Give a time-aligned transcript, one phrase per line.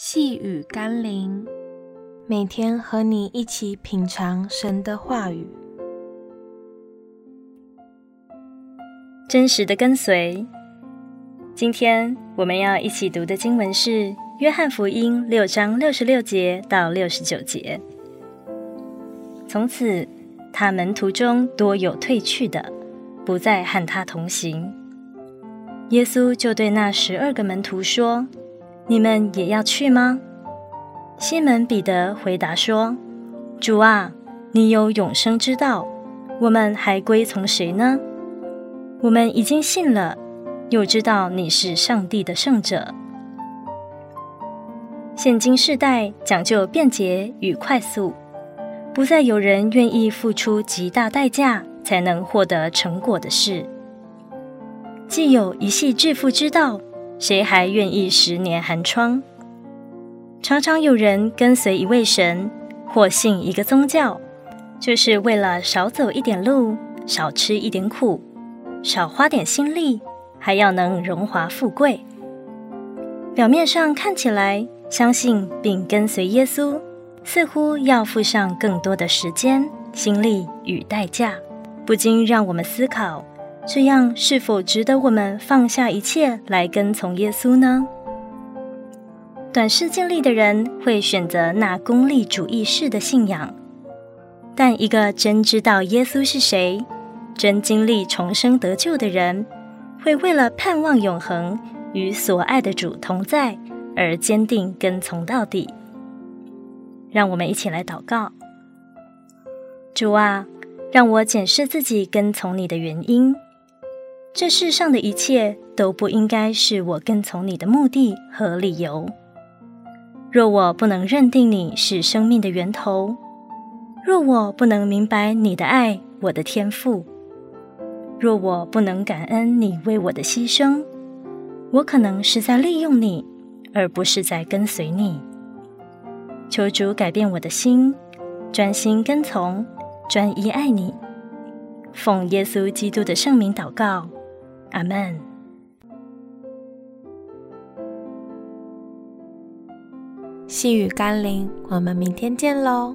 [0.00, 1.44] 细雨甘霖，
[2.28, 5.44] 每天和你一起品尝神的话语，
[9.28, 10.46] 真实的跟随。
[11.52, 13.90] 今天我们要一起读的经文是
[14.38, 17.80] 《约翰福音》六章六十六节到六十九节。
[19.48, 20.06] 从此，
[20.52, 22.72] 他门徒中多有退去的，
[23.26, 24.72] 不再和他同行。
[25.90, 28.28] 耶稣就对那十二个门徒说。
[28.90, 30.18] 你们也要去吗？
[31.18, 32.96] 西门彼得回答说
[33.60, 34.10] ：“主啊，
[34.52, 35.86] 你有永生之道，
[36.40, 38.00] 我们还归从谁呢？
[39.02, 40.16] 我们已经信了，
[40.70, 42.94] 又知道你是上帝的圣者。
[45.14, 48.14] 现今世代讲究便捷与快速，
[48.94, 53.66] 不再有人愿意付出极大代价才能获得成果的事。
[55.06, 56.80] 既有一系致富之道。”
[57.18, 59.22] 谁还愿意十年寒窗？
[60.40, 62.48] 常常有人跟随一位神，
[62.86, 64.20] 或信一个宗教，
[64.78, 68.20] 就是为了少走一点路，少吃一点苦，
[68.84, 70.00] 少花点心力，
[70.38, 72.04] 还要能荣华富贵。
[73.34, 76.80] 表面上看起来相信并跟随耶稣，
[77.24, 81.34] 似乎要付上更多的时间、心力与代价，
[81.84, 83.24] 不禁让我们思考。
[83.70, 87.86] 这样是否值得我们放下一切来跟从耶稣呢？
[89.52, 93.54] 短视近利的人会选择那功利主义式的信仰，
[94.56, 96.82] 但一个真知道耶稣是谁、
[97.34, 99.44] 真经历重生得救的人，
[100.02, 101.58] 会为了盼望永恒
[101.92, 103.58] 与所爱的主同在
[103.94, 105.68] 而坚定跟从到底。
[107.10, 108.32] 让我们一起来祷告：
[109.94, 110.46] 主啊，
[110.90, 113.36] 让我检视自己跟从你的原因。
[114.38, 119.04] 这世上的一切都不应该是我跟从你的目的和理由。
[120.30, 123.16] 若我不能认定你是生命的源头，
[124.06, 127.04] 若我不能明白你的爱，我的天赋，
[128.20, 130.84] 若我不能感恩你为我的牺牲，
[131.72, 133.26] 我可能是在利用你，
[133.74, 135.20] 而不是在跟随你。
[136.48, 137.92] 求主改变我的心，
[138.52, 139.66] 专心跟从，
[140.08, 140.94] 专一爱你。
[141.92, 144.08] 奉耶稣基督的圣名祷告。
[144.78, 145.18] 阿门。
[150.46, 152.94] 细雨甘霖，我们明天见喽。